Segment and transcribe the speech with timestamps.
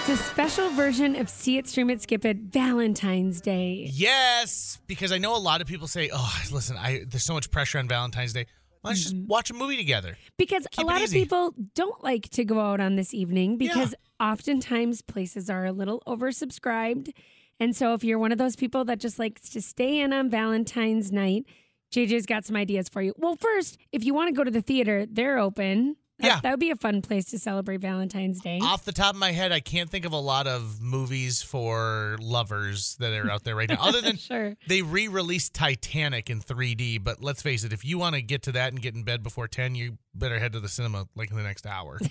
[0.00, 3.86] It's a special version of See It, Stream It, Skip It Valentine's Day.
[3.92, 7.50] Yes, because I know a lot of people say, "Oh, listen, I there's so much
[7.50, 8.46] pressure on Valentine's Day.
[8.82, 9.26] Let's just mm-hmm.
[9.26, 12.80] watch a movie together." Because Keep a lot of people don't like to go out
[12.80, 17.12] on this evening because oftentimes places are a little oversubscribed.
[17.60, 20.30] And so if you're one of those people that just likes to stay in on
[20.30, 21.44] Valentine's night,
[21.92, 23.12] JJ's got some ideas for you.
[23.18, 25.96] Well, first, if you want to go to the theater, they're open.
[26.20, 26.40] That, Yeah.
[26.42, 28.58] that would be a fun place to celebrate Valentine's Day.
[28.62, 32.16] Off the top of my head, I can't think of a lot of movies for
[32.20, 33.78] lovers that are out there right now.
[33.80, 34.56] Other than sure.
[34.68, 38.52] they re-released Titanic in 3D, but let's face it, if you want to get to
[38.52, 41.36] that and get in bed before 10, you better head to the cinema like in
[41.36, 41.98] the next hour.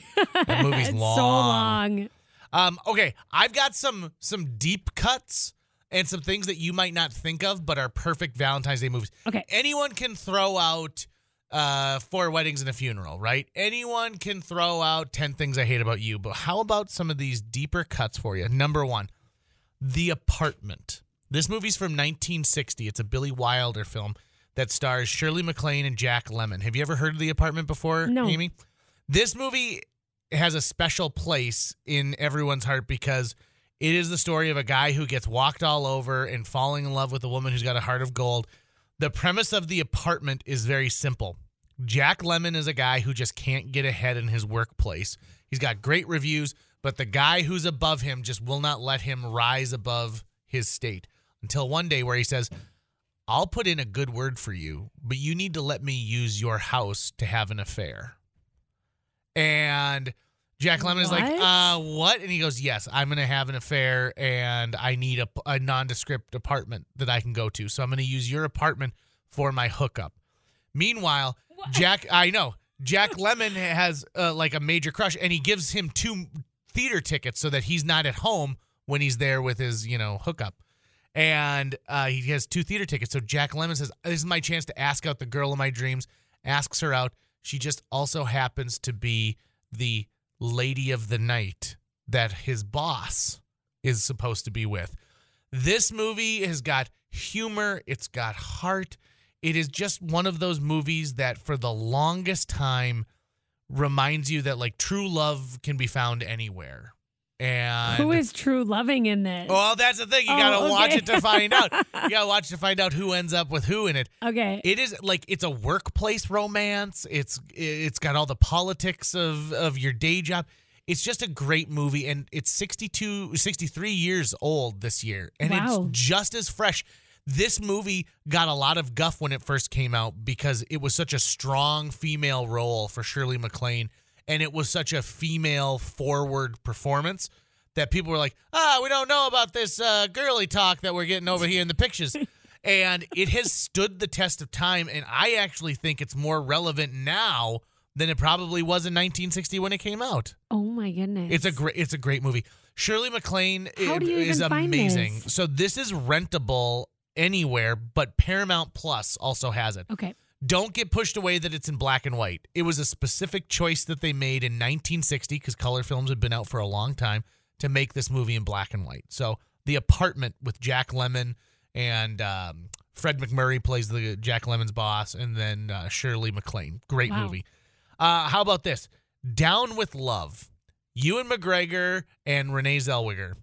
[0.48, 1.18] That movie's it's long.
[1.18, 2.10] so long.
[2.54, 5.54] Um, okay, I've got some some deep cuts
[5.92, 9.12] and some things that you might not think of, but are perfect Valentine's Day movies.
[9.28, 9.44] Okay.
[9.50, 11.06] Anyone can throw out
[11.52, 13.48] uh, Four Weddings and a Funeral, right?
[13.56, 17.18] Anyone can throw out 10 Things I Hate About You, but how about some of
[17.18, 18.48] these deeper cuts for you?
[18.50, 19.10] Number one,
[19.82, 21.02] The Apartment.
[21.32, 22.88] This movie's from 1960.
[22.88, 24.16] It's a Billy Wilder film
[24.56, 26.62] that stars Shirley MacLaine and Jack Lemmon.
[26.64, 28.28] Have you ever heard of The Apartment before, No.
[28.28, 28.52] Amy?
[29.08, 29.82] This movie
[30.32, 33.36] has a special place in everyone's heart because
[33.80, 36.94] it is the story of a guy who gets walked all over and falling in
[36.94, 38.46] love with a woman who's got a heart of gold.
[39.00, 41.38] The premise of the apartment is very simple.
[41.86, 45.18] Jack Lemmon is a guy who just can't get ahead in his workplace.
[45.48, 49.26] He's got great reviews, but the guy who's above him just will not let him
[49.26, 51.08] rise above his state
[51.42, 52.50] until one day where he says,
[53.26, 56.42] I'll put in a good word for you, but you need to let me use
[56.42, 58.16] your house to have an affair.
[59.34, 60.14] And
[60.60, 61.40] Jack Lemmon is like, What?
[61.42, 62.22] uh, what?
[62.22, 65.58] And he goes, yes, I'm going to have an affair and I need a, a
[65.58, 67.70] nondescript apartment that I can go to.
[67.70, 68.94] So I'm going to use your apartment
[69.32, 70.14] for my hookup.
[70.74, 71.38] Meanwhile,
[71.72, 75.90] Jack, I know, Jack Lemmon has uh, like a major crush and he gives him
[75.90, 76.26] two
[76.74, 80.20] theater tickets so that he's not at home when he's there with his, you know,
[80.22, 80.56] hookup.
[81.16, 83.14] And uh, he has two theater tickets.
[83.14, 85.70] So Jack Lemmon says, This is my chance to ask out the girl of my
[85.70, 86.06] dreams,
[86.44, 87.14] asks her out.
[87.42, 89.38] She just also happens to be
[89.72, 90.06] the
[90.40, 91.76] lady of the night
[92.08, 93.42] that his boss
[93.84, 94.96] is supposed to be with.
[95.52, 98.98] This movie has got humor, it's got heart.
[99.42, 103.06] It is just one of those movies that for the longest time
[103.70, 106.94] reminds you that like true love can be found anywhere.
[107.40, 109.48] And Who is true loving in this?
[109.50, 110.26] well, that's the thing.
[110.28, 111.72] You Oh, gotta watch it to find out.
[112.04, 114.10] You gotta watch to find out who ends up with who in it.
[114.24, 114.62] okay.
[114.64, 117.06] It is like it's a workplace romance.
[117.10, 120.46] It's it's got all the politics of of your day job.
[120.88, 125.88] It's just a great movie and it's 62 63 years old this year and Wow.
[125.90, 126.84] it's just as fresh.
[127.28, 130.96] This movie got a lot of guff when it first came out because it was
[130.96, 133.90] such a strong female role for Shirley MacLaine
[134.30, 137.30] and it was such a female forward performance
[137.76, 141.06] that people were like, "Ah, we don't know about this uh, girly talk that we're
[141.06, 142.16] getting over here in the pictures."
[142.64, 146.94] and it has stood the test of time and I actually think it's more relevant
[146.94, 147.60] now
[147.96, 150.36] than it probably was in 1960 when it came out.
[150.52, 151.32] oh my goodness.
[151.34, 152.44] It's a great it's a great movie.
[152.76, 155.22] Shirley MacLaine How i- do you is amazing.
[155.24, 155.34] this?
[155.34, 156.86] So this is rentable
[157.16, 159.86] anywhere, but Paramount Plus also has it.
[159.92, 160.14] okay.
[160.46, 162.48] Don't get pushed away that it's in black and white.
[162.56, 166.32] It was a specific choice that they made in 1960 because color films had been
[166.34, 167.24] out for a long time
[167.60, 169.04] to make this movie in black and white.
[169.10, 169.36] So
[169.66, 171.36] The Apartment with Jack Lemmon
[171.76, 176.82] and um, Fred MacMurray plays the Jack Lemmon's boss, and then uh, Shirley MacLaine.
[176.88, 177.24] Great Wow.
[177.26, 177.44] movie.
[178.00, 178.88] Uh, how about this?
[179.34, 180.50] Down with Love.
[180.96, 183.34] Ewan McGregor and Renee Zellweger.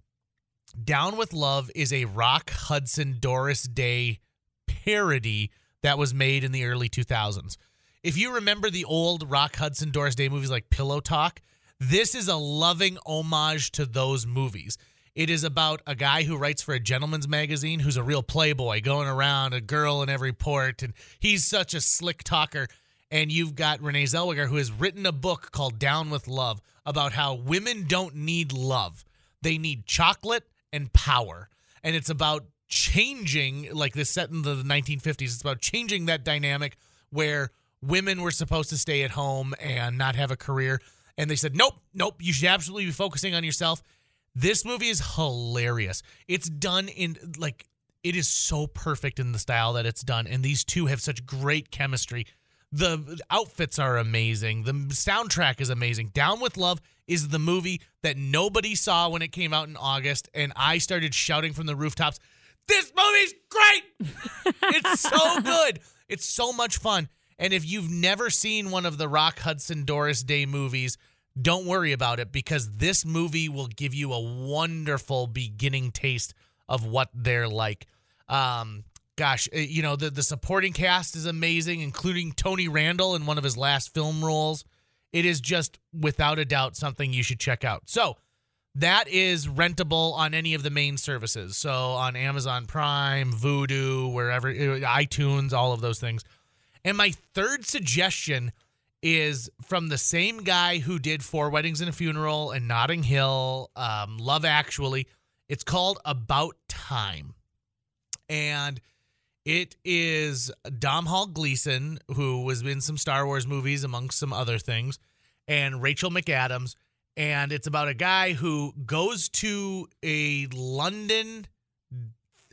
[0.82, 4.20] Down with Love is a Rock Hudson Doris Day
[4.66, 5.50] parody
[5.86, 7.56] that was made in the early 2000s.
[8.02, 11.40] If you remember the old Rock Hudson Doris Day movies like Pillow Talk,
[11.78, 14.78] this is a loving homage to those movies.
[15.14, 18.80] It is about a guy who writes for a gentleman's magazine who's a real playboy
[18.80, 22.66] going around a girl in every port and he's such a slick talker
[23.12, 27.12] and you've got Renee Zellweger who has written a book called Down with Love about
[27.12, 29.04] how women don't need love.
[29.40, 31.48] They need chocolate and power.
[31.84, 35.22] And it's about changing like this set in the 1950s.
[35.22, 36.76] It's about changing that dynamic
[37.10, 37.50] where
[37.82, 40.80] women were supposed to stay at home and not have a career
[41.18, 43.82] and they said, "Nope, nope, you should absolutely be focusing on yourself."
[44.34, 46.02] This movie is hilarious.
[46.28, 47.66] It's done in like
[48.02, 51.24] it is so perfect in the style that it's done and these two have such
[51.26, 52.26] great chemistry.
[52.70, 54.64] The outfits are amazing.
[54.64, 56.08] The soundtrack is amazing.
[56.08, 60.28] Down with Love is the movie that nobody saw when it came out in August
[60.34, 62.18] and I started shouting from the rooftops,
[62.68, 65.80] "This movie's great!" it's so good.
[66.08, 67.08] It's so much fun.
[67.38, 70.96] And if you've never seen one of the Rock Hudson Doris Day movies,
[71.40, 76.32] don't worry about it because this movie will give you a wonderful beginning taste
[76.68, 77.86] of what they're like.
[78.28, 78.84] Um,
[79.16, 83.38] gosh, uh, you know the the supporting cast is amazing, including Tony Randall in one
[83.38, 84.64] of his last film roles.
[85.12, 87.82] It is just without a doubt something you should check out.
[87.86, 88.16] So
[88.76, 91.56] that is rentable on any of the main services.
[91.56, 96.24] So on Amazon Prime, Vudu, wherever, uh, iTunes, all of those things.
[96.84, 98.52] And my third suggestion
[99.02, 103.70] is from the same guy who did Four Weddings and a Funeral and Notting Hill,
[103.76, 105.06] um, Love Actually.
[105.48, 107.34] It's called About Time.
[108.28, 108.80] And
[109.46, 114.98] it is Domhnall Gleeson, who was in some Star Wars movies, amongst some other things,
[115.48, 116.74] and Rachel McAdams.
[117.16, 121.46] And it's about a guy who goes to a London,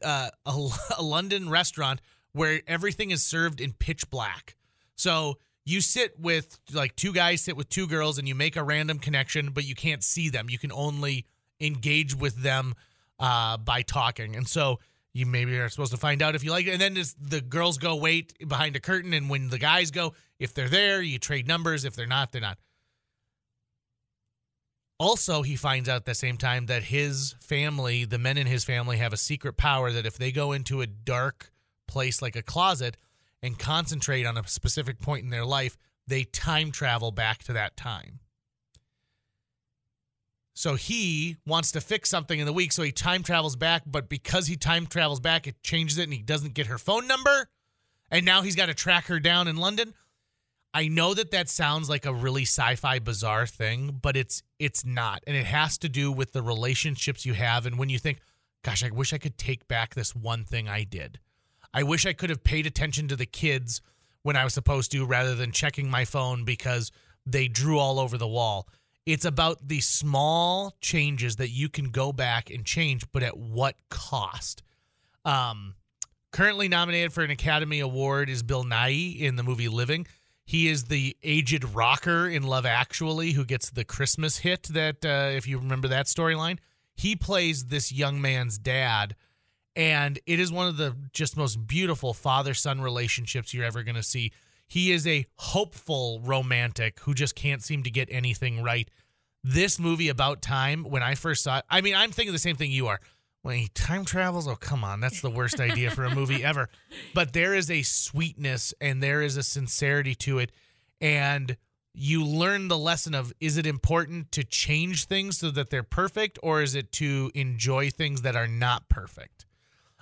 [0.01, 2.01] uh, a, a London restaurant
[2.31, 4.55] where everything is served in pitch black.
[4.95, 8.63] So you sit with like two guys sit with two girls and you make a
[8.63, 10.49] random connection, but you can't see them.
[10.49, 11.25] You can only
[11.59, 12.73] engage with them
[13.19, 14.35] uh, by talking.
[14.35, 14.79] And so
[15.13, 16.71] you maybe are supposed to find out if you like it.
[16.71, 19.13] And then the girls go wait behind a curtain.
[19.13, 21.85] And when the guys go, if they're there, you trade numbers.
[21.85, 22.57] If they're not, they're not.
[25.03, 28.63] Also, he finds out at the same time that his family, the men in his
[28.63, 31.51] family, have a secret power that if they go into a dark
[31.89, 32.95] place like a closet
[33.41, 35.75] and concentrate on a specific point in their life,
[36.07, 38.21] they time travel back to that time.
[40.53, 43.83] So he wants to fix something in the week, so he time travels back.
[43.85, 47.07] But because he time travels back, it changes it, and he doesn't get her phone
[47.07, 47.49] number.
[48.09, 49.95] And now he's got to track her down in London.
[50.73, 55.23] I know that that sounds like a really sci-fi bizarre thing, but it's it's not,
[55.27, 57.65] and it has to do with the relationships you have.
[57.65, 58.19] And when you think,
[58.63, 61.19] "Gosh, I wish I could take back this one thing I did.
[61.73, 63.81] I wish I could have paid attention to the kids
[64.23, 66.91] when I was supposed to, rather than checking my phone because
[67.25, 68.67] they drew all over the wall."
[69.05, 73.75] It's about the small changes that you can go back and change, but at what
[73.89, 74.63] cost?
[75.25, 75.75] Um,
[76.31, 80.07] currently nominated for an Academy Award is Bill Nighy in the movie Living.
[80.53, 85.31] He is the aged rocker in Love Actually who gets the Christmas hit that, uh,
[85.35, 86.59] if you remember that storyline,
[86.93, 89.15] he plays this young man's dad.
[89.75, 93.95] And it is one of the just most beautiful father son relationships you're ever going
[93.95, 94.31] to see.
[94.67, 98.87] He is a hopeful romantic who just can't seem to get anything right.
[99.43, 102.57] This movie about time, when I first saw it, I mean, I'm thinking the same
[102.57, 102.99] thing you are.
[103.43, 106.69] When he time travels, oh come on, that's the worst idea for a movie ever.
[107.13, 110.51] But there is a sweetness and there is a sincerity to it,
[111.01, 111.57] and
[111.93, 116.39] you learn the lesson of is it important to change things so that they're perfect,
[116.41, 119.45] or is it to enjoy things that are not perfect?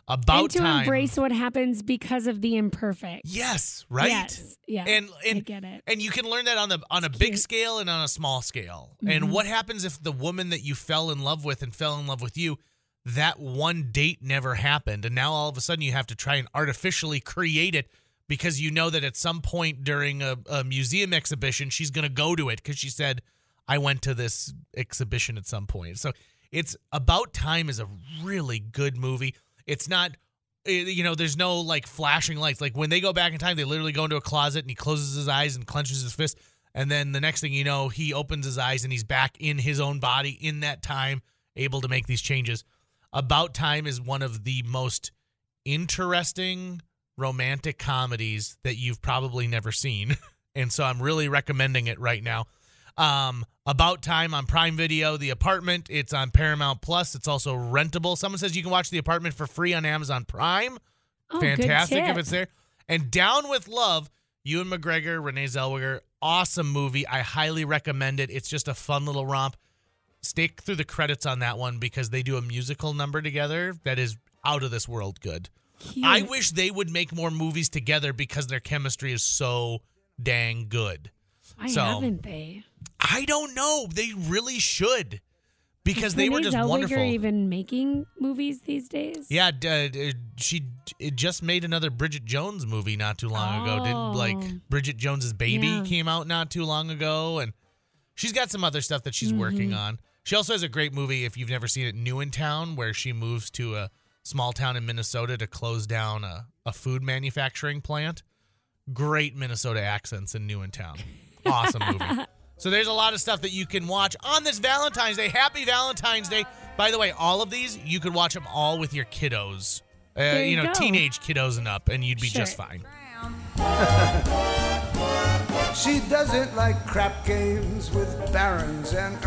[0.08, 0.80] About and to time.
[0.84, 3.22] embrace what happens because of the imperfect.
[3.26, 4.10] Yes, right.
[4.10, 4.58] Yes.
[4.68, 4.84] Yeah.
[4.88, 5.84] And and I get it.
[5.88, 7.40] and you can learn that on the on a big Cute.
[7.40, 8.98] scale and on a small scale.
[9.04, 9.16] Mhm.
[9.16, 12.08] And what happens if the woman that you fell in love with and fell in
[12.08, 12.58] love with you,
[13.06, 16.36] that one date never happened, and now all of a sudden you have to try
[16.36, 17.90] and artificially create it
[18.28, 22.10] because you know that at some point during a, a museum exhibition she's going to
[22.10, 23.22] go to it because she said,
[23.68, 26.12] "I went to this exhibition at some point." So
[26.52, 27.88] it's about time is a
[28.24, 29.36] really good movie.
[29.66, 30.12] It's not
[30.66, 32.62] eh, you know, there's no like flashing lights.
[32.62, 34.76] Like when they go back in time, they literally go into a closet and he
[34.76, 36.38] closes his eyes and clenches his fist.
[36.74, 39.58] And then the next thing you know, he opens his eyes and he's back in
[39.58, 41.22] his own body in that time,
[41.56, 42.64] able to make these changes.
[43.14, 45.12] About Time is one of the most
[45.66, 46.82] interesting
[47.18, 50.18] romantic comedies that you've probably never seen.
[50.54, 52.46] And so I'm really recommending it right now.
[52.98, 57.16] Um, About Time on Prime Video, The Apartment, it's on Paramount Plus.
[57.16, 58.18] It's also rentable.
[58.18, 60.78] Someone says you can watch The Apartment for free on Amazon Prime.
[61.30, 62.48] Oh, Fantastic if it's there.
[62.90, 64.10] And Down with Love,
[64.44, 67.08] Ewan McGregor, Renee Zellweger, awesome movie.
[67.08, 68.30] I highly recommend it.
[68.30, 69.56] It's just a fun little romp.
[70.24, 73.98] Stick through the credits on that one because they do a musical number together that
[73.98, 75.50] is out of this world good.
[75.80, 76.06] Cute.
[76.06, 79.80] I wish they would make more movies together because their chemistry is so
[80.22, 81.10] dang good.
[81.58, 82.64] Why so- haven't they?
[83.00, 83.88] I don't know.
[83.92, 85.22] They really should
[85.84, 87.00] because they were just Zellweger wonderful.
[87.00, 89.26] even making movies these days?
[89.30, 89.88] Yeah, uh,
[90.38, 90.66] she
[91.00, 93.84] it just made another Bridget Jones movie not too long ago.
[93.84, 94.12] Did Oh.
[94.12, 94.38] like
[94.70, 95.84] Bridget Jones's Baby Yeah.
[95.84, 97.54] came out not too long ago, and
[98.14, 99.80] she's got some other stuff that she's working Mm-hmm.
[99.80, 100.00] on.
[100.24, 102.94] She also has a great movie if you've never seen it, New in Town, where
[102.94, 103.90] she moves to a
[104.24, 108.24] small town in Minnesota to close down a, a food manufacturing plant.
[108.94, 110.98] Great Minnesota accents in New in Town.
[111.46, 112.26] Awesome movie.
[112.58, 115.30] So there's a lot of stuff that you can watch on this Valentine's Day.
[115.30, 116.46] Happy Valentine's Day.
[116.78, 119.82] By the way, all of these, you could watch them all with your kiddos.
[120.16, 120.74] Uh, you you know, go.
[120.74, 122.84] teenage kiddos and up, and you'd be just fine.
[125.74, 129.22] She doesn't like crap games with barons and